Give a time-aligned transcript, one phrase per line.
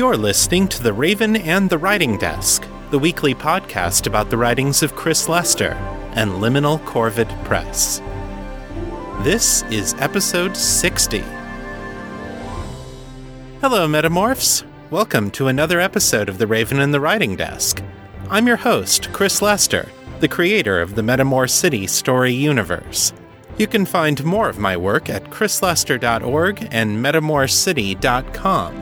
[0.00, 4.82] You're listening to The Raven and the Writing Desk, the weekly podcast about the writings
[4.82, 5.72] of Chris Lester
[6.14, 8.00] and Liminal Corvid Press.
[9.22, 11.18] This is episode 60.
[13.60, 14.64] Hello, Metamorphs.
[14.88, 17.82] Welcome to another episode of The Raven and the Writing Desk.
[18.30, 19.86] I'm your host, Chris Lester,
[20.20, 23.12] the creator of the Metamor City story universe.
[23.58, 28.79] You can find more of my work at chrislester.org and metamorcity.com.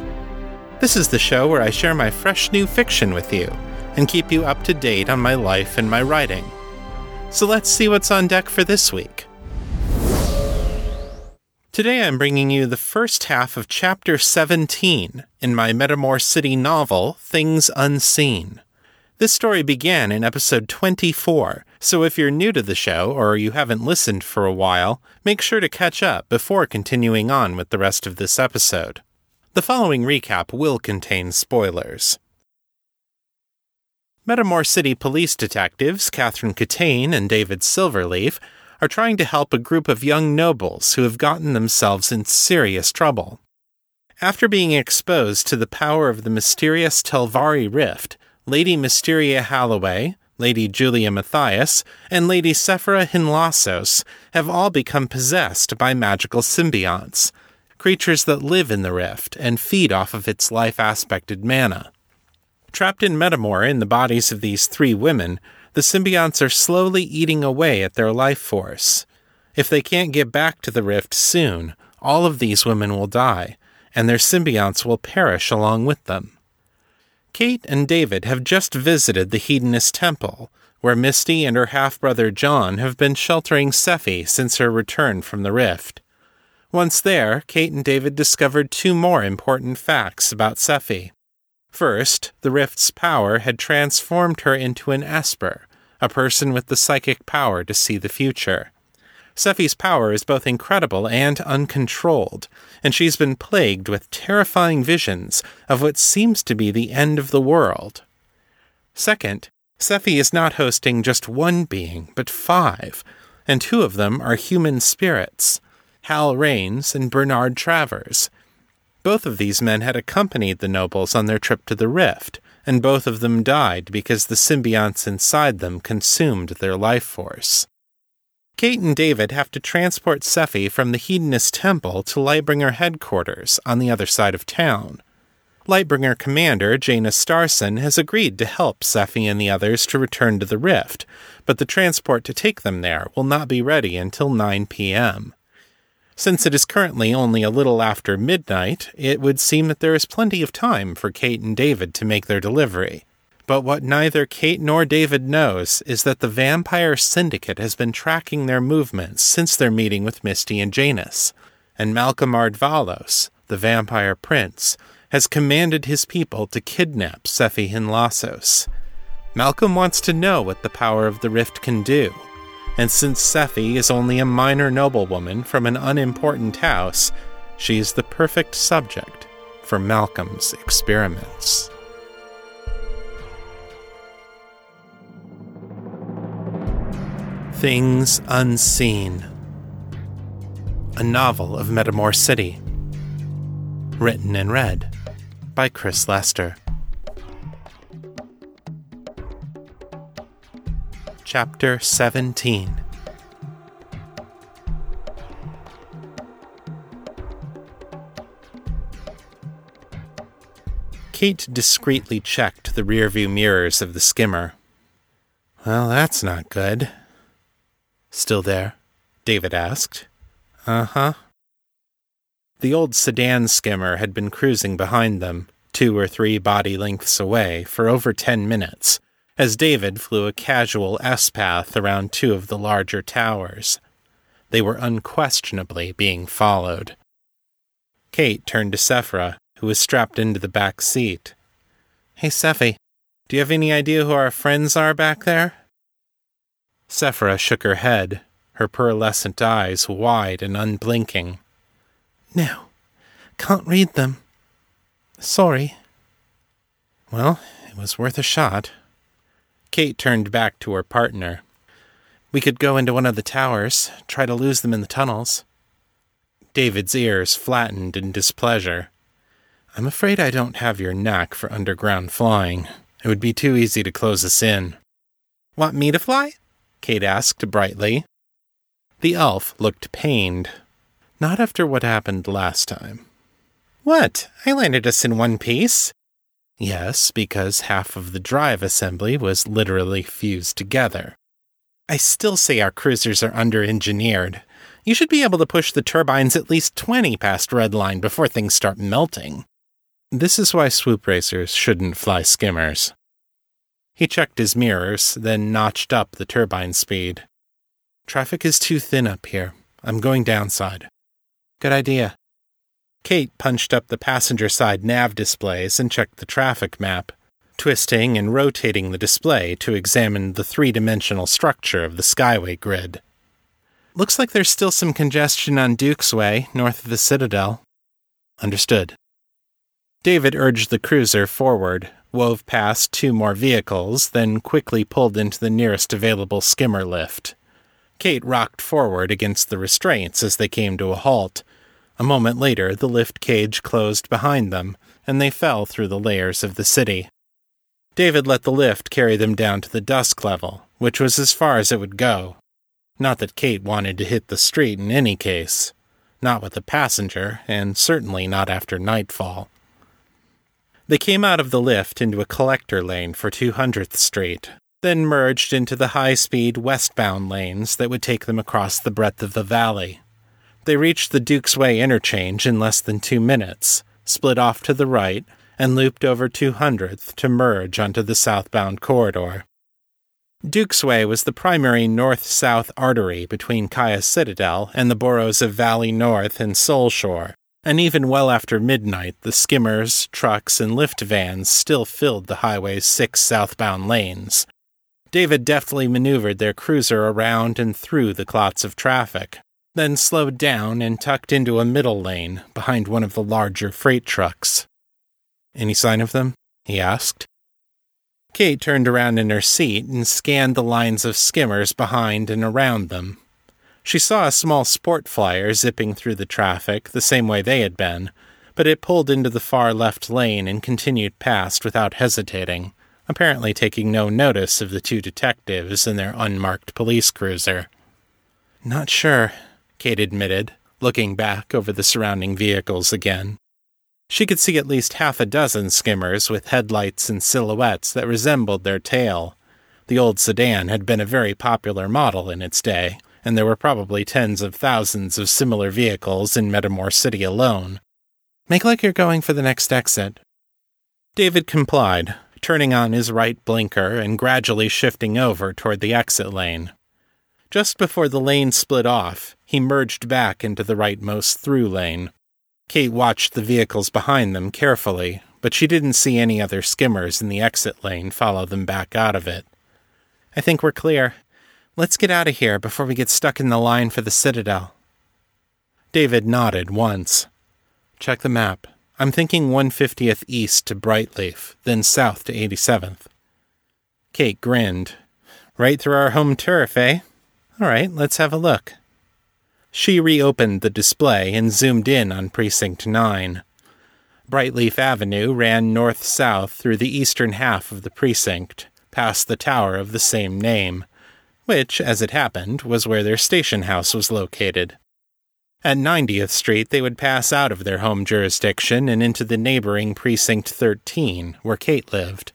[0.80, 3.50] This is the show where I share my fresh new fiction with you
[3.96, 6.44] and keep you up to date on my life and my writing.
[7.30, 9.26] So let's see what's on deck for this week.
[11.72, 17.14] Today I'm bringing you the first half of Chapter 17 in my Metamor City novel,
[17.20, 18.60] Things Unseen.
[19.18, 23.50] This story began in episode 24, so if you're new to the show or you
[23.50, 27.78] haven't listened for a while, make sure to catch up before continuing on with the
[27.78, 29.02] rest of this episode.
[29.54, 32.18] The following recap will contain spoilers.
[34.26, 38.38] Metamor City police detectives Catherine Catane and David Silverleaf
[38.80, 42.92] are trying to help a group of young nobles who have gotten themselves in serious
[42.92, 43.40] trouble.
[44.20, 50.68] After being exposed to the power of the mysterious Telvari Rift, Lady Mysteria Halloway, Lady
[50.68, 57.32] Julia Matthias, and Lady Sephora Hinlassos have all become possessed by magical symbionts
[57.78, 61.92] creatures that live in the rift and feed off of its life aspected mana.
[62.72, 65.40] Trapped in Metamor in the bodies of these three women,
[65.72, 69.06] the symbionts are slowly eating away at their life force.
[69.56, 73.56] If they can't get back to the rift soon, all of these women will die,
[73.94, 76.38] and their symbionts will perish along with them.
[77.32, 82.30] Kate and David have just visited the Hedonist Temple, where Misty and her half brother
[82.30, 86.00] John have been sheltering Sephie since her return from the rift.
[86.70, 91.12] Once there, Kate and David discovered two more important facts about Sephie.
[91.70, 95.66] First, the rift's power had transformed her into an Esper,
[96.00, 98.70] a person with the psychic power to see the future.
[99.34, 102.48] Sephie's power is both incredible and uncontrolled,
[102.82, 107.30] and she's been plagued with terrifying visions of what seems to be the end of
[107.30, 108.02] the world.
[108.94, 109.48] Second,
[109.78, 113.04] Sephie is not hosting just one being, but five,
[113.46, 115.60] and two of them are human spirits.
[116.08, 118.30] Hal Raines and Bernard Travers.
[119.02, 122.80] Both of these men had accompanied the nobles on their trip to the Rift, and
[122.80, 127.66] both of them died because the symbionts inside them consumed their life force.
[128.56, 133.78] Kate and David have to transport Sephie from the Hedonist Temple to Lightbringer headquarters on
[133.78, 135.02] the other side of town.
[135.66, 140.46] Lightbringer commander Jaina Starson has agreed to help Sephie and the others to return to
[140.46, 141.04] the Rift,
[141.44, 145.34] but the transport to take them there will not be ready until 9 p.m.
[146.18, 150.04] Since it is currently only a little after midnight, it would seem that there is
[150.04, 153.04] plenty of time for Kate and David to make their delivery.
[153.46, 158.46] But what neither Kate nor David knows is that the Vampire Syndicate has been tracking
[158.46, 161.32] their movements since their meeting with Misty and Janus,
[161.78, 164.76] and Malcolm Ardvalos, the Vampire Prince,
[165.10, 168.66] has commanded his people to kidnap Sephie Hinlassos.
[169.36, 172.12] Malcolm wants to know what the power of the rift can do,
[172.78, 177.10] and since Sephie is only a minor noblewoman from an unimportant house,
[177.56, 179.26] she is the perfect subject
[179.64, 181.68] for Malcolm's experiments.
[187.54, 189.26] Things Unseen
[190.96, 192.60] A novel of Metamor City.
[193.98, 194.96] Written and read
[195.56, 196.54] by Chris Lester.
[201.30, 202.80] Chapter 17
[211.12, 214.54] Kate discreetly checked the rearview mirrors of the skimmer.
[215.66, 216.88] Well, that's not good.
[218.10, 218.76] Still there?
[219.26, 220.06] David asked.
[220.66, 221.12] Uh huh.
[222.60, 227.64] The old sedan skimmer had been cruising behind them, two or three body lengths away,
[227.64, 228.98] for over ten minutes
[229.38, 233.78] as David flew a casual S path around two of the larger towers.
[234.50, 236.96] They were unquestionably being followed.
[238.10, 241.34] Kate turned to Sephora, who was strapped into the back seat.
[242.16, 242.76] Hey, Sephie,
[243.28, 245.54] do you have any idea who our friends are back there?
[246.88, 248.22] Sephora shook her head,
[248.54, 251.38] her pearlescent eyes wide and unblinking.
[252.34, 252.62] No,
[253.36, 254.16] can't read them.
[255.20, 255.76] Sorry.
[257.12, 257.38] Well,
[257.68, 258.72] it was worth a shot.
[259.70, 261.42] Kate turned back to her partner.
[262.32, 265.44] We could go into one of the towers, try to lose them in the tunnels.
[266.54, 268.90] David's ears flattened in displeasure.
[269.76, 272.66] I'm afraid I don't have your knack for underground flying.
[273.04, 274.76] It would be too easy to close us in.
[275.56, 276.32] Want me to fly?
[276.80, 278.04] Kate asked brightly.
[279.00, 280.50] The elf looked pained.
[281.20, 283.06] Not after what happened last time.
[283.84, 284.28] What?
[284.44, 285.92] I landed us in one piece.
[286.58, 291.16] Yes, because half of the drive assembly was literally fused together.
[291.88, 294.42] I still say our cruisers are under engineered.
[294.84, 298.54] You should be able to push the turbines at least 20 past redline before things
[298.54, 299.44] start melting.
[300.10, 302.92] This is why swoop racers shouldn't fly skimmers.
[303.94, 307.24] He checked his mirrors, then notched up the turbine speed.
[308.06, 309.54] Traffic is too thin up here.
[309.84, 310.88] I'm going downside.
[311.60, 312.16] Good idea.
[313.04, 317.12] Kate punched up the passenger side nav displays and checked the traffic map,
[317.56, 323.00] twisting and rotating the display to examine the three dimensional structure of the Skyway grid.
[323.94, 327.62] Looks like there's still some congestion on Duke's Way, north of the Citadel.
[328.40, 328.94] Understood.
[330.04, 335.50] David urged the cruiser forward, wove past two more vehicles, then quickly pulled into the
[335.50, 337.34] nearest available skimmer lift.
[337.98, 341.42] Kate rocked forward against the restraints as they came to a halt.
[341.98, 346.44] A moment later, the lift cage closed behind them, and they fell through the layers
[346.44, 347.08] of the city.
[347.96, 351.58] David let the lift carry them down to the dusk level, which was as far
[351.58, 352.36] as it would go.
[353.00, 355.72] Not that Kate wanted to hit the street in any case.
[356.22, 359.48] Not with a passenger, and certainly not after nightfall.
[360.86, 364.50] They came out of the lift into a collector lane for 200th Street,
[364.82, 369.22] then merged into the high speed westbound lanes that would take them across the breadth
[369.22, 370.00] of the valley.
[370.68, 374.86] They reached the Duke's Way interchange in less than two minutes, split off to the
[374.86, 375.24] right,
[375.58, 379.46] and looped over 200th to merge onto the southbound corridor.
[380.46, 385.54] Duke's Way was the primary north south artery between Kaya Citadel and the boroughs of
[385.54, 387.32] Valley North and Soulshore,
[387.64, 392.84] and even well after midnight, the skimmers, trucks, and lift vans still filled the highway's
[392.84, 394.46] six southbound lanes.
[395.10, 399.38] David deftly maneuvered their cruiser around and through the clots of traffic,
[399.78, 404.04] then slowed down and tucked into a middle lane behind one of the larger freight
[404.04, 404.66] trucks.
[405.54, 406.34] Any sign of them?
[406.64, 407.26] he asked.
[408.34, 412.88] Kate turned around in her seat and scanned the lines of skimmers behind and around
[412.88, 413.18] them.
[413.84, 417.76] She saw a small sport flyer zipping through the traffic the same way they had
[417.76, 418.10] been,
[418.54, 422.72] but it pulled into the far left lane and continued past without hesitating,
[423.08, 427.68] apparently taking no notice of the two detectives and their unmarked police cruiser.
[428.64, 429.32] Not sure,
[429.78, 433.38] Kate admitted, looking back over the surrounding vehicles again.
[434.10, 438.64] She could see at least half a dozen skimmers with headlights and silhouettes that resembled
[438.64, 439.36] their tail.
[439.86, 443.56] The old sedan had been a very popular model in its day, and there were
[443.56, 447.80] probably tens of thousands of similar vehicles in Metamor City alone.
[448.48, 450.20] Make like you're going for the next exit.
[451.14, 456.72] David complied, turning on his right blinker and gradually shifting over toward the exit lane.
[457.50, 462.12] Just before the lane split off, he merged back into the rightmost through lane.
[462.68, 467.28] Kate watched the vehicles behind them carefully, but she didn't see any other skimmers in
[467.28, 469.46] the exit lane follow them back out of it.
[470.36, 471.14] I think we're clear,
[471.78, 474.74] Let's get out of here before we get stuck in the line for the Citadel.
[475.92, 477.28] David nodded once.
[478.00, 478.66] Check the map.
[478.98, 483.06] I'm thinking 150th east to Brightleaf, then south to 87th.
[484.12, 484.96] Kate grinned.
[485.56, 486.98] Right through our home turf, eh?
[487.60, 488.74] All right, let's have a look.
[489.70, 493.42] She reopened the display and zoomed in on Precinct 9.
[494.30, 499.76] Brightleaf Avenue ran north south through the eastern half of the precinct, past the tower
[499.76, 500.84] of the same name
[501.48, 504.76] which, as it happened, was where their station house was located.
[505.64, 509.94] At 90th Street, they would pass out of their home jurisdiction and into the neighboring
[509.94, 512.32] Precinct 13, where Kate lived.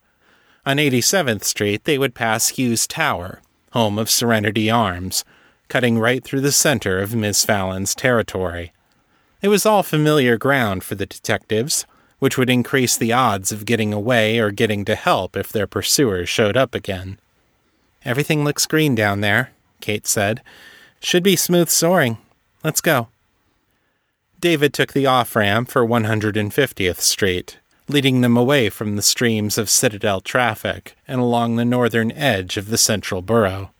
[0.65, 3.42] On 87th Street, they would pass Hughes Tower,
[3.73, 5.25] home of Serenity Arms,
[5.67, 8.71] cutting right through the center of Miss Fallon's territory.
[9.41, 11.85] It was all familiar ground for the detectives,
[12.19, 16.29] which would increase the odds of getting away or getting to help if their pursuers
[16.29, 17.17] showed up again.
[18.05, 19.51] Everything looks green down there,
[19.81, 20.41] Kate said.
[21.01, 22.17] Should be smooth soaring.
[22.63, 23.07] Let's go.
[24.39, 29.69] David took the off ramp for 150th Street, leading them away from the streams of
[29.69, 33.71] Citadel traffic and along the northern edge of the central borough.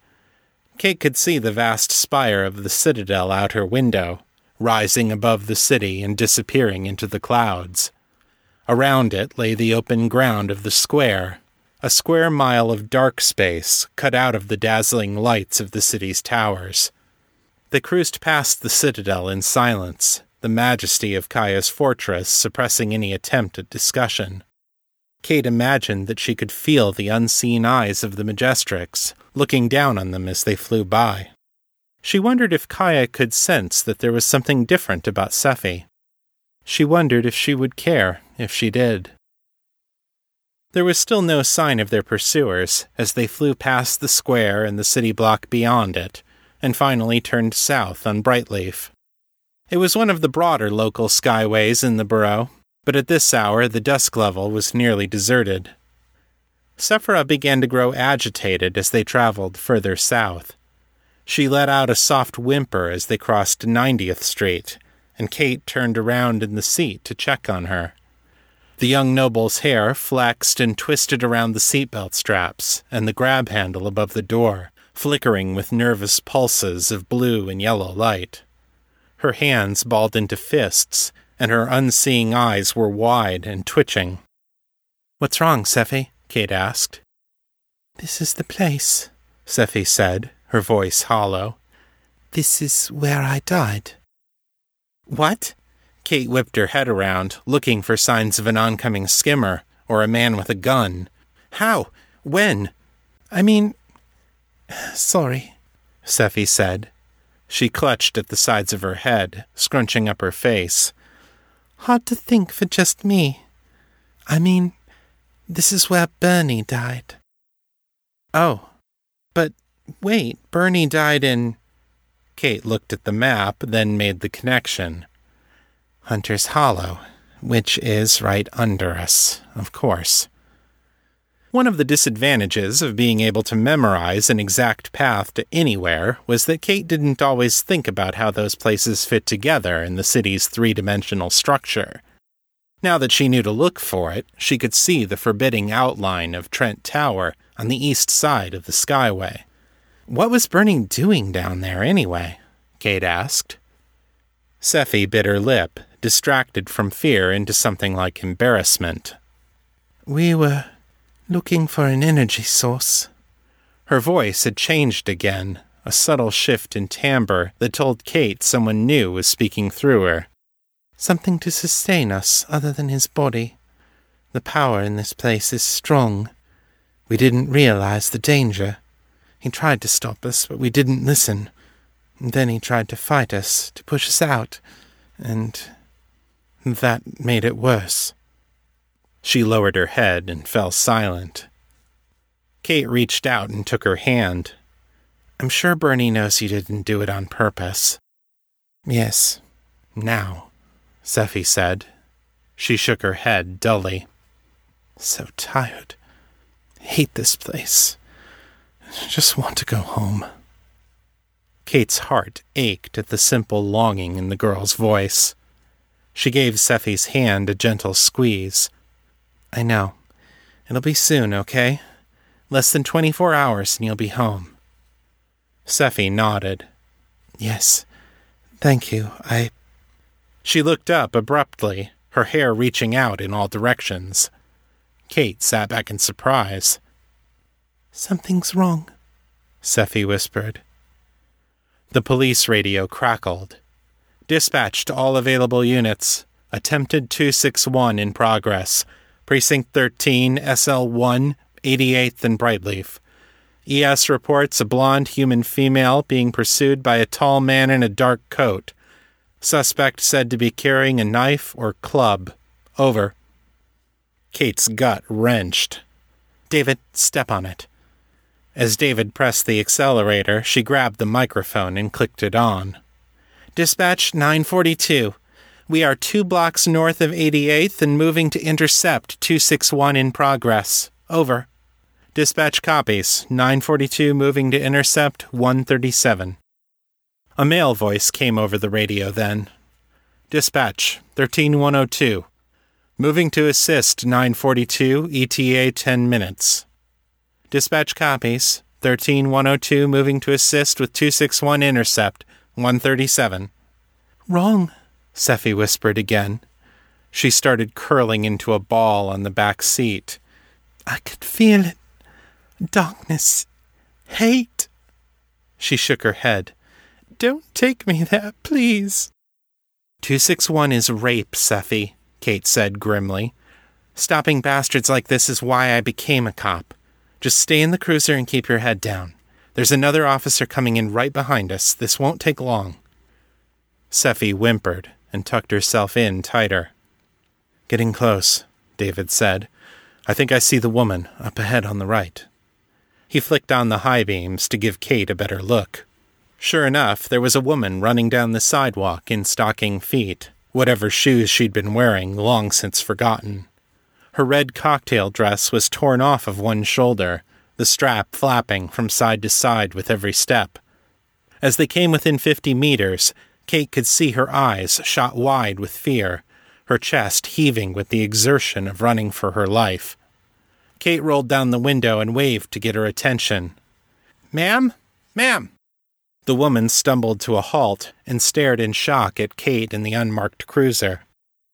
[0.77, 4.19] Kate could see the vast spire of the Citadel out her window,
[4.60, 7.91] rising above the city and disappearing into the clouds.
[8.67, 11.39] Around it lay the open ground of the square,
[11.81, 16.22] a square mile of dark space cut out of the dazzling lights of the city's
[16.22, 16.91] towers.
[17.72, 23.58] They cruised past the citadel in silence, the majesty of Kaya's fortress suppressing any attempt
[23.58, 24.44] at discussion.
[25.22, 30.12] Kate imagined that she could feel the unseen eyes of the Majestrix looking down on
[30.12, 31.30] them as they flew by.
[32.02, 35.86] She wondered if Kaya could sense that there was something different about Sephie.
[36.66, 39.12] She wondered if she would care if she did.
[40.74, 44.78] There was still no sign of their pursuers as they flew past the square and
[44.78, 46.22] the city block beyond it,
[46.62, 48.90] and finally turned south on Brightleaf.
[49.70, 52.50] It was one of the broader local skyways in the borough,
[52.86, 55.72] but at this hour the dusk level was nearly deserted.
[56.77, 60.55] Sephora began to grow agitated as they traveled further south.
[61.25, 64.77] She let out a soft whimper as they crossed 90th Street,
[65.17, 67.93] and Kate turned around in the seat to check on her.
[68.77, 73.88] The young noble's hair flexed and twisted around the seatbelt straps and the grab handle
[73.88, 78.43] above the door, flickering with nervous pulses of blue and yellow light.
[79.24, 84.20] Her hands balled into fists, and her unseeing eyes were wide and twitching.
[85.18, 86.12] What's wrong, Sephie?
[86.27, 87.00] Kate asked.
[88.00, 89.10] This is the place,
[89.46, 91.56] Sephie said, her voice hollow.
[92.32, 93.94] This is where I died.
[95.06, 95.53] What?
[96.03, 100.36] Kate whipped her head around, looking for signs of an oncoming skimmer or a man
[100.36, 101.08] with a gun.
[101.51, 101.88] How?
[102.24, 102.72] When?
[103.32, 103.74] I mean.
[104.94, 105.53] Sorry,
[106.03, 106.89] Sephie said.
[107.53, 110.91] She clutched at the sides of her head, scrunching up her face.
[111.86, 113.43] Hard to think for just me.
[114.27, 114.74] I mean,
[115.48, 117.13] this is where Bernie died.
[118.33, 118.72] Oh,
[119.36, 119.53] but
[120.01, 121.55] wait, Bernie died in.
[122.36, 125.05] Kate looked at the map, then made the connection.
[126.05, 127.01] Hunter's Hollow,
[127.39, 130.27] which is right under us, of course.
[131.53, 136.48] One of the disadvantages of being able to memorize an exact path to anywhere was
[136.48, 140.74] that Kate didn't always think about how those places fit together in the city's three
[140.74, 142.01] dimensional structure.
[142.81, 146.50] Now that she knew to look for it, she could see the forbidding outline of
[146.50, 149.43] Trent Tower on the east side of the Skyway.
[150.07, 152.39] What was Bernie doing down there, anyway?
[152.79, 153.60] Kate asked.
[154.60, 159.13] Sephie bit her lip, distracted from fear into something like embarrassment.
[160.07, 160.65] We were
[161.34, 163.08] looking for an energy source.
[163.86, 169.12] Her voice had changed again, a subtle shift in timbre that told Kate someone new
[169.12, 170.28] was speaking through her.
[170.96, 173.58] Something to sustain us other than his body.
[174.32, 176.30] The power in this place is strong.
[177.10, 178.78] We didn't realize the danger.
[179.40, 181.50] He tried to stop us, but we didn't listen.
[182.20, 184.60] And then he tried to fight us, to push us out,
[185.18, 185.60] and
[186.63, 188.13] that made it worse.
[189.25, 191.48] She lowered her head and fell silent.
[192.62, 194.53] Kate reached out and took her hand.
[195.39, 197.98] I'm sure Bernie knows you didn't do it on purpose.
[198.86, 199.39] Yes,
[199.96, 200.50] now,
[201.03, 201.86] Sephie said.
[202.56, 204.08] She shook her head dully.
[204.98, 205.96] So tired.
[206.82, 207.98] Hate this place.
[209.08, 210.25] Just want to go home.
[211.65, 215.34] Kate's heart ached at the simple longing in the girl's voice.
[216.13, 218.70] She gave Sephie's hand a gentle squeeze.
[219.55, 219.93] I know.
[220.67, 221.79] It'll be soon, okay?
[222.50, 224.57] Less than 24 hours and you'll be home.
[225.65, 226.65] Sephie nodded.
[227.38, 227.86] Yes.
[228.60, 229.12] Thank you.
[229.22, 229.51] I.
[230.41, 234.29] She looked up abruptly, her hair reaching out in all directions.
[235.07, 236.79] Kate sat back in surprise.
[237.91, 238.89] Something's wrong,
[239.62, 240.62] Sephie whispered.
[241.91, 243.57] The police radio crackled.
[244.27, 246.25] Dispatched all available units.
[246.51, 248.86] Attempted 261 in progress.
[249.25, 253.00] Precinct 13, SL1, 88th and Brightleaf.
[253.68, 258.22] ES reports a blonde human female being pursued by a tall man in a dark
[258.30, 258.74] coat.
[259.39, 262.34] Suspect said to be carrying a knife or club.
[262.77, 263.13] Over.
[264.34, 265.82] Kate's gut wrenched.
[266.50, 267.68] David, step on it.
[268.56, 272.77] As David pressed the accelerator, she grabbed the microphone and clicked it on.
[273.56, 275.15] Dispatch 942.
[275.70, 280.91] We are two blocks north of 88th and moving to intercept 261 in progress.
[281.10, 281.48] Over.
[282.13, 283.25] Dispatch copies.
[283.29, 286.38] 942 moving to intercept 137.
[287.38, 289.50] A male voice came over the radio then.
[290.29, 292.25] Dispatch 13102.
[292.98, 296.65] Moving to assist 942 ETA 10 minutes.
[297.50, 298.63] Dispatch copies.
[298.82, 303.50] 13102 moving to assist with 261 intercept 137.
[304.27, 304.72] Wrong,
[305.13, 306.41] Sephie whispered again.
[307.12, 310.17] She started curling into a ball on the back seat.
[310.88, 311.77] I could feel it.
[312.72, 313.46] Darkness.
[314.08, 314.67] Hate.
[315.58, 316.53] She shook her head.
[317.20, 319.12] Don't take me there, please.
[320.01, 323.34] 261 is rape, Sephie, Kate said grimly.
[323.96, 326.74] Stopping bastards like this is why I became a cop.
[327.22, 329.13] Just stay in the cruiser and keep your head down.
[329.53, 331.74] There's another officer coming in right behind us.
[331.74, 332.75] This won't take long.
[333.91, 336.72] Sephie whimpered and tucked herself in tighter.
[337.67, 338.43] Getting close,
[338.75, 339.48] David said.
[340.08, 342.25] I think I see the woman up ahead on the right.
[343.08, 345.86] He flicked on the high beams to give Kate a better look.
[346.38, 351.29] Sure enough, there was a woman running down the sidewalk in stocking feet, whatever shoes
[351.29, 353.48] she'd been wearing long since forgotten.
[354.13, 357.24] Her red cocktail dress was torn off of one shoulder,
[357.55, 360.60] the strap flapping from side to side with every step.
[361.41, 363.13] As they came within fifty meters,
[363.48, 366.24] Kate could see her eyes shot wide with fear,
[366.66, 369.98] her chest heaving with the exertion of running for her life.
[370.80, 373.54] Kate rolled down the window and waved to get her attention.
[374.32, 374.74] Ma'am?
[375.16, 375.52] Ma'am!
[376.26, 380.48] The woman stumbled to a halt and stared in shock at Kate and the unmarked
[380.48, 381.02] cruiser.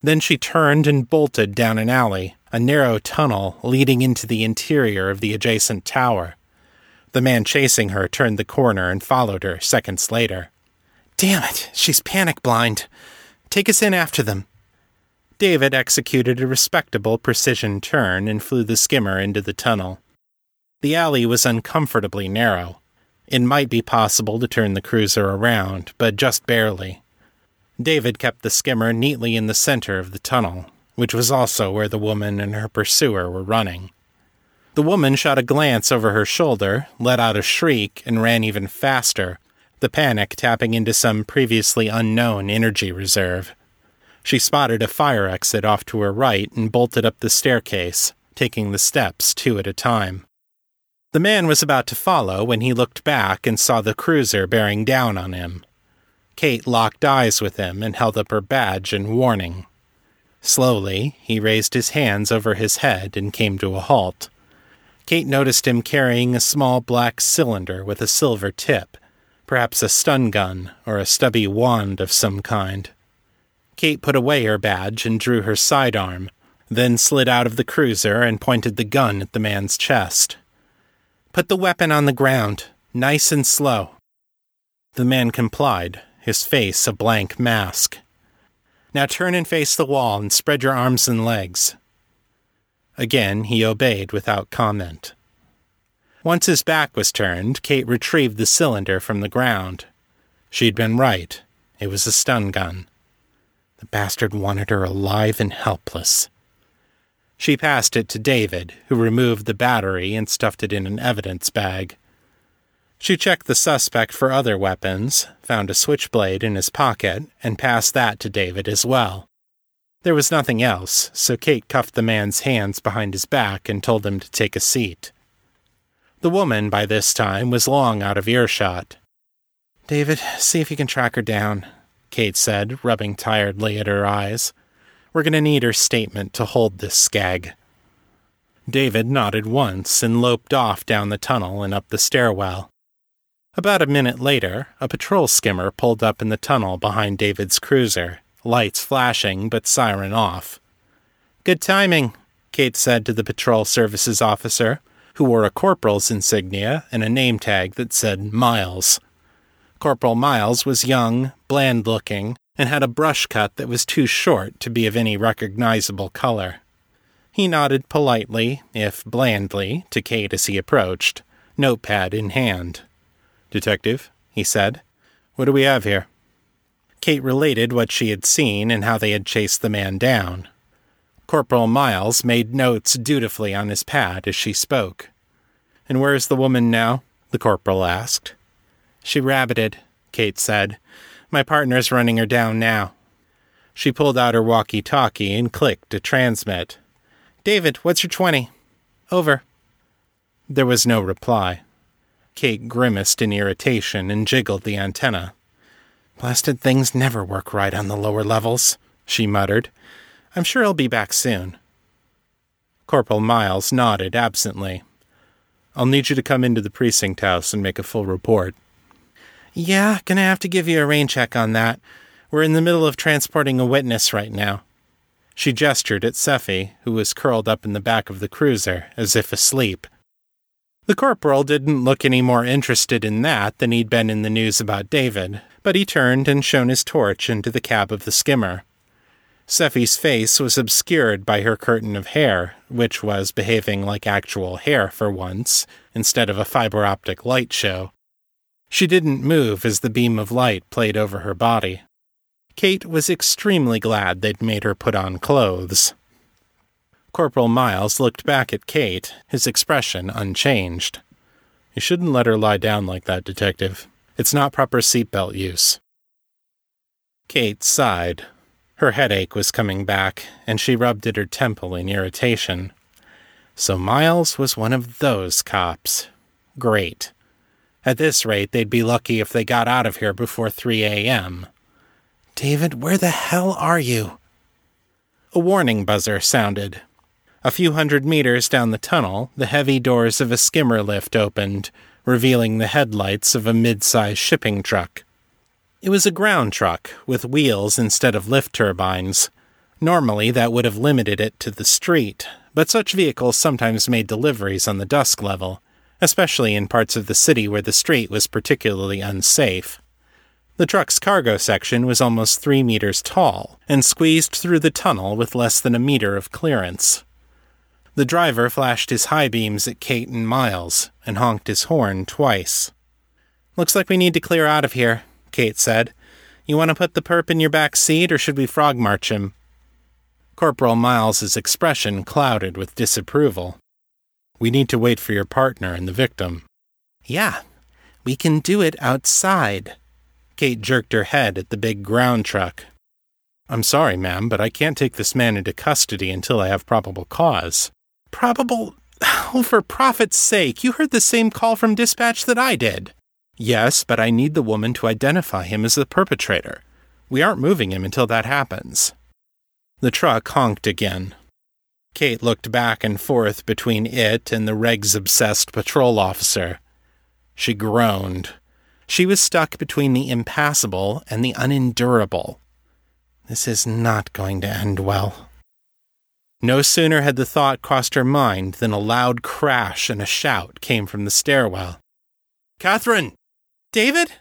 [0.01, 5.09] Then she turned and bolted down an alley, a narrow tunnel leading into the interior
[5.09, 6.35] of the adjacent tower.
[7.11, 10.51] The man chasing her turned the corner and followed her seconds later.
[11.19, 12.87] Damn it, she's panic blind.
[13.49, 14.45] Take us in after them.
[15.37, 19.99] David executed a respectable precision turn and flew the skimmer into the tunnel.
[20.79, 22.79] The alley was uncomfortably narrow.
[23.27, 27.01] It might be possible to turn the cruiser around, but just barely.
[27.81, 31.89] David kept the skimmer neatly in the center of the tunnel, which was also where
[31.89, 33.91] the woman and her pursuer were running.
[34.75, 38.67] The woman shot a glance over her shoulder, let out a shriek, and ran even
[38.67, 39.37] faster,
[39.79, 43.55] the panic tapping into some previously unknown energy reserve.
[44.23, 48.71] She spotted a fire exit off to her right and bolted up the staircase, taking
[48.71, 50.25] the steps two at a time.
[51.11, 54.85] The man was about to follow when he looked back and saw the cruiser bearing
[54.85, 55.65] down on him.
[56.35, 59.65] Kate locked eyes with him and held up her badge in warning.
[60.41, 64.29] Slowly, he raised his hands over his head and came to a halt.
[65.05, 68.95] Kate noticed him carrying a small black cylinder with a silver tip,
[69.49, 72.91] perhaps a stun gun or a stubby wand of some kind.
[73.77, 76.29] Kate put away her badge and drew her sidearm,
[76.69, 80.37] then slid out of the cruiser and pointed the gun at the man's chest.
[81.33, 83.95] Put the weapon on the ground, nice and slow.
[84.93, 87.97] The man complied, his face a blank mask.
[88.93, 91.75] Now turn and face the wall and spread your arms and legs.
[92.99, 95.15] Again, he obeyed without comment.
[96.23, 99.85] Once his back was turned, Kate retrieved the cylinder from the ground.
[100.49, 101.41] She'd been right.
[101.79, 102.87] It was a stun gun.
[103.77, 106.27] The bastard wanted her alive and helpless.
[107.37, 111.49] She passed it to David, who removed the battery and stuffed it in an evidence
[111.49, 111.95] bag.
[112.99, 117.93] She checked the suspect for other weapons, found a switchblade in his pocket, and passed
[117.93, 119.29] that to David as well.
[120.03, 124.05] There was nothing else, so Kate cuffed the man's hands behind his back and told
[124.05, 125.13] him to take a seat.
[126.21, 128.97] The woman, by this time, was long out of earshot.
[129.87, 131.65] David, see if you can track her down,
[132.09, 134.53] Kate said, rubbing tiredly at her eyes.
[135.13, 137.53] We're going to need her statement to hold this skag.
[138.69, 142.69] David nodded once and loped off down the tunnel and up the stairwell.
[143.55, 148.19] About a minute later, a patrol skimmer pulled up in the tunnel behind David's cruiser,
[148.43, 150.59] lights flashing but siren off.
[151.43, 152.13] Good timing,
[152.51, 154.81] Kate said to the patrol services officer,
[155.19, 159.01] who wore a corporal's insignia and a name tag that said Miles.
[159.77, 164.57] Corporal Miles was young, bland looking, and had a brush cut that was too short
[164.61, 166.61] to be of any recognizable color.
[167.33, 171.21] He nodded politely, if blandly, to Kate as he approached,
[171.57, 172.83] notepad in hand.
[173.51, 174.81] Detective, he said.
[175.35, 176.07] What do we have here?
[177.01, 180.47] Kate related what she had seen and how they had chased the man down.
[181.29, 185.11] Corporal Miles made notes dutifully on his pad as she spoke.
[185.87, 187.03] And where is the woman now?
[187.29, 188.33] the corporal asked.
[189.03, 189.75] She rabbited,
[190.11, 190.79] Kate said.
[191.29, 192.93] My partner's running her down now.
[193.75, 196.79] She pulled out her walkie talkie and clicked to transmit.
[197.43, 198.49] David, what's your 20?
[199.11, 199.43] Over.
[200.49, 201.61] There was no reply.
[202.33, 205.35] Kate grimaced in irritation and jiggled the antenna.
[206.17, 209.69] Blasted things never work right on the lower levels, she muttered.
[210.39, 211.57] I'm sure he'll be back soon.
[212.87, 214.83] Corporal Miles nodded absently.
[215.75, 218.55] I'll need you to come into the precinct house and make a full report.
[219.53, 221.81] Yeah, gonna have to give you a rain check on that.
[222.31, 224.61] We're in the middle of transporting a witness right now.
[225.35, 229.17] She gestured at Sephie, who was curled up in the back of the cruiser, as
[229.17, 229.87] if asleep.
[230.85, 234.61] The corporal didn't look any more interested in that than he'd been in the news
[234.61, 238.63] about David, but he turned and shone his torch into the cab of the skimmer.
[239.51, 244.91] Sephie's face was obscured by her curtain of hair, which was behaving like actual hair
[244.91, 247.91] for once, instead of a fiber optic light show.
[248.69, 251.81] She didn't move as the beam of light played over her body.
[252.55, 255.95] Kate was extremely glad they'd made her put on clothes.
[257.11, 261.01] Corporal Miles looked back at Kate, his expression unchanged.
[261.73, 263.87] You shouldn't let her lie down like that, Detective.
[264.15, 265.79] It's not proper seatbelt use.
[267.27, 268.27] Kate sighed.
[268.79, 272.71] Her headache was coming back, and she rubbed at her temple in irritation.
[273.53, 276.07] So Miles was one of those cops.
[276.57, 277.11] Great.
[277.85, 281.47] At this rate, they'd be lucky if they got out of here before 3 a.m.
[282.35, 284.17] David, where the hell are you?
[285.33, 286.79] A warning buzzer sounded.
[287.43, 291.69] A few hundred meters down the tunnel, the heavy doors of a skimmer lift opened,
[292.05, 295.03] revealing the headlights of a mid sized shipping truck.
[295.81, 299.29] It was a ground truck, with wheels instead of lift turbines.
[299.79, 304.67] Normally, that would have limited it to the street, but such vehicles sometimes made deliveries
[304.67, 305.63] on the dusk level,
[306.01, 309.81] especially in parts of the city where the street was particularly unsafe.
[310.57, 315.33] The truck's cargo section was almost three meters tall and squeezed through the tunnel with
[315.33, 317.05] less than a meter of clearance.
[317.95, 322.71] The driver flashed his high beams at Kate and Miles and honked his horn twice.
[323.55, 325.93] Looks like we need to clear out of here, Kate said.
[326.45, 329.11] You want to put the perp in your back seat, or should we frog march
[329.11, 329.33] him?
[330.35, 333.57] Corporal Miles's expression clouded with disapproval.
[334.39, 336.43] We need to wait for your partner and the victim.
[337.05, 337.41] Yeah,
[338.03, 339.75] we can do it outside.
[340.37, 342.65] Kate jerked her head at the big ground truck.
[343.49, 347.05] I'm sorry, ma'am, but I can't take this man into custody until I have probable
[347.05, 347.71] cause.
[348.11, 348.75] Probable?
[349.31, 352.93] Oh, for Prophet's sake, you heard the same call from dispatch that I did.
[353.41, 356.61] Yes, but I need the woman to identify him as the perpetrator.
[357.09, 358.93] We aren't moving him until that happens.
[359.79, 361.15] The truck honked again.
[361.95, 366.59] Kate looked back and forth between it and the regs obsessed patrol officer.
[367.33, 368.33] She groaned.
[368.87, 372.41] She was stuck between the impassable and the unendurable.
[373.29, 375.29] This is not going to end well.
[376.41, 380.59] No sooner had the thought crossed her mind than a loud crash and a shout
[380.59, 381.79] came from the stairwell.
[382.59, 383.13] Catherine!
[383.71, 384.13] David?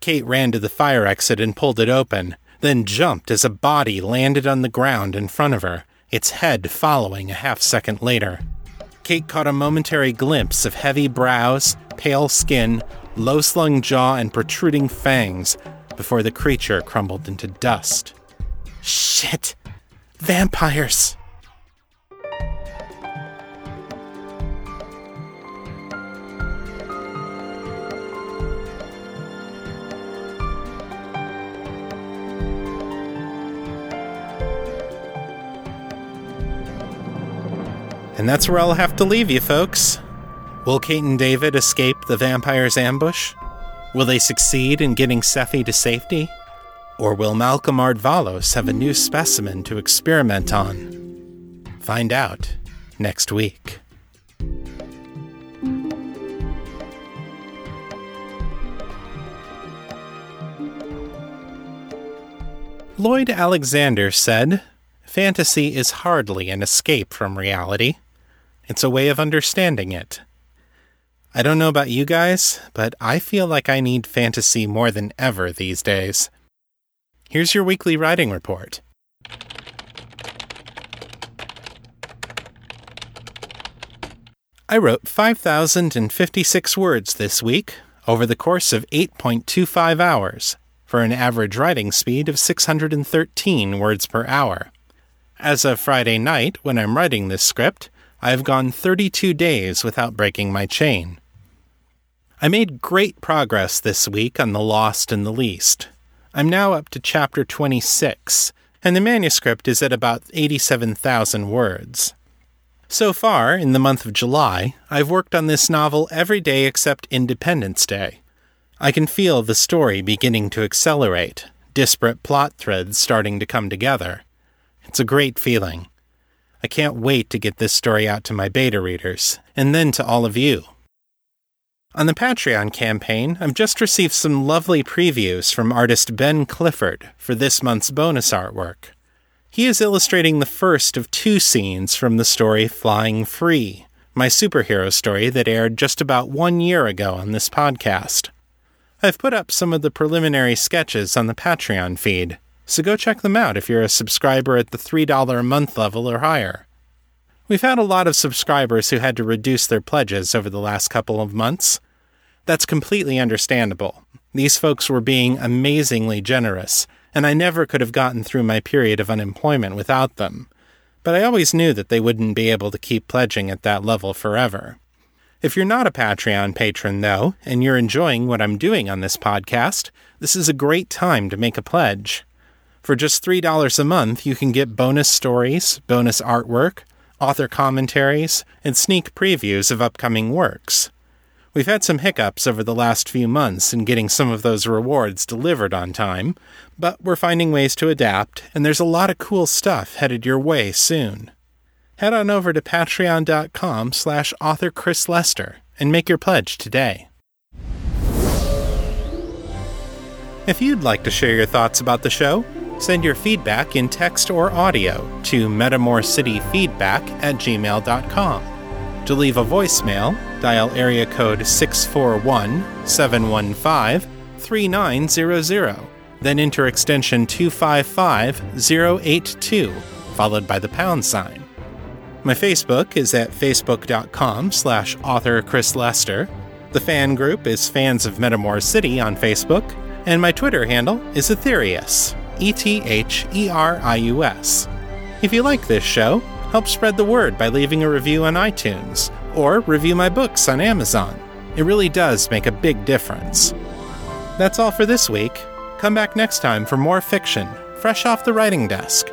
[0.00, 4.00] Kate ran to the fire exit and pulled it open, then jumped as a body
[4.00, 8.40] landed on the ground in front of her, its head following a half second later.
[9.02, 12.82] Kate caught a momentary glimpse of heavy brows, pale skin,
[13.16, 15.58] low slung jaw, and protruding fangs
[15.96, 18.14] before the creature crumbled into dust.
[18.80, 19.56] Shit!
[20.20, 21.18] Vampires!
[38.16, 39.98] And that's where I'll have to leave you, folks.
[40.64, 43.34] Will Kate and David escape the vampire's ambush?
[43.94, 46.28] Will they succeed in getting Sephie to safety?
[46.98, 51.62] Or will Malcolm Ardvalos have a new specimen to experiment on?
[51.80, 52.56] Find out
[52.98, 53.80] next week.
[62.98, 64.62] Lloyd Alexander said,
[65.04, 67.96] Fantasy is hardly an escape from reality.
[68.68, 70.20] It's a way of understanding it.
[71.34, 75.12] I don't know about you guys, but I feel like I need fantasy more than
[75.18, 76.30] ever these days.
[77.28, 78.80] Here's your weekly writing report.
[84.68, 87.74] I wrote 5,056 words this week
[88.08, 94.26] over the course of 8.25 hours for an average writing speed of 613 words per
[94.26, 94.72] hour.
[95.38, 97.90] As of Friday night, when I'm writing this script,
[98.26, 101.20] I have gone 32 days without breaking my chain.
[102.42, 105.90] I made great progress this week on The Lost and the Least.
[106.34, 112.14] I'm now up to chapter 26, and the manuscript is at about 87,000 words.
[112.88, 117.06] So far, in the month of July, I've worked on this novel every day except
[117.12, 118.22] Independence Day.
[118.80, 124.22] I can feel the story beginning to accelerate, disparate plot threads starting to come together.
[124.82, 125.86] It's a great feeling.
[126.62, 130.04] I can't wait to get this story out to my beta readers, and then to
[130.04, 130.64] all of you.
[131.94, 137.34] On the Patreon campaign, I've just received some lovely previews from artist Ben Clifford for
[137.34, 138.90] this month's bonus artwork.
[139.48, 144.92] He is illustrating the first of two scenes from the story Flying Free, my superhero
[144.92, 148.28] story that aired just about one year ago on this podcast.
[149.02, 153.22] I've put up some of the preliminary sketches on the Patreon feed, so go check
[153.22, 156.66] them out if you're a subscriber at the $3 a month level or higher.
[157.48, 160.88] We've had a lot of subscribers who had to reduce their pledges over the last
[160.88, 161.80] couple of months.
[162.44, 164.04] That's completely understandable.
[164.34, 168.98] These folks were being amazingly generous, and I never could have gotten through my period
[168.98, 170.48] of unemployment without them.
[171.04, 174.12] But I always knew that they wouldn't be able to keep pledging at that level
[174.12, 174.78] forever.
[175.40, 179.16] If you're not a Patreon patron, though, and you're enjoying what I'm doing on this
[179.16, 182.24] podcast, this is a great time to make a pledge.
[182.86, 186.84] For just $3 a month, you can get bonus stories, bonus artwork,
[187.18, 190.92] author commentaries, and sneak previews of upcoming works.
[191.52, 195.26] We've had some hiccups over the last few months in getting some of those rewards
[195.26, 196.36] delivered on time,
[196.78, 200.38] but we're finding ways to adapt, and there's a lot of cool stuff headed your
[200.38, 201.32] way soon.
[201.96, 207.08] Head on over to patreon.com slash author Chris Lester and make your pledge today.
[210.46, 212.44] If you'd like to share your thoughts about the show,
[212.78, 219.04] Send your feedback in text or audio to metamorcityfeedback at gmail.com.
[219.06, 225.76] To leave a voicemail, dial area code 641 715 3900,
[226.20, 229.72] then enter extension 255082,
[230.14, 231.42] followed by the pound sign.
[232.24, 236.28] My Facebook is at facebook.com slash author Chris Lester.
[236.72, 239.62] The fan group is Fans of Metamor City on Facebook,
[240.06, 242.16] and my Twitter handle is Etherius.
[242.38, 244.68] E T H E R I U S.
[245.22, 246.20] If you like this show,
[246.50, 250.60] help spread the word by leaving a review on iTunes or review my books on
[250.60, 251.18] Amazon.
[251.56, 253.52] It really does make a big difference.
[254.38, 255.40] That's all for this week.
[255.78, 257.48] Come back next time for more fiction,
[257.80, 259.08] fresh off the writing desk.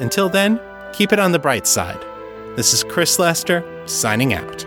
[0.00, 0.60] Until then,
[0.92, 2.02] keep it on the bright side.
[2.56, 4.66] This is Chris Lester, signing out.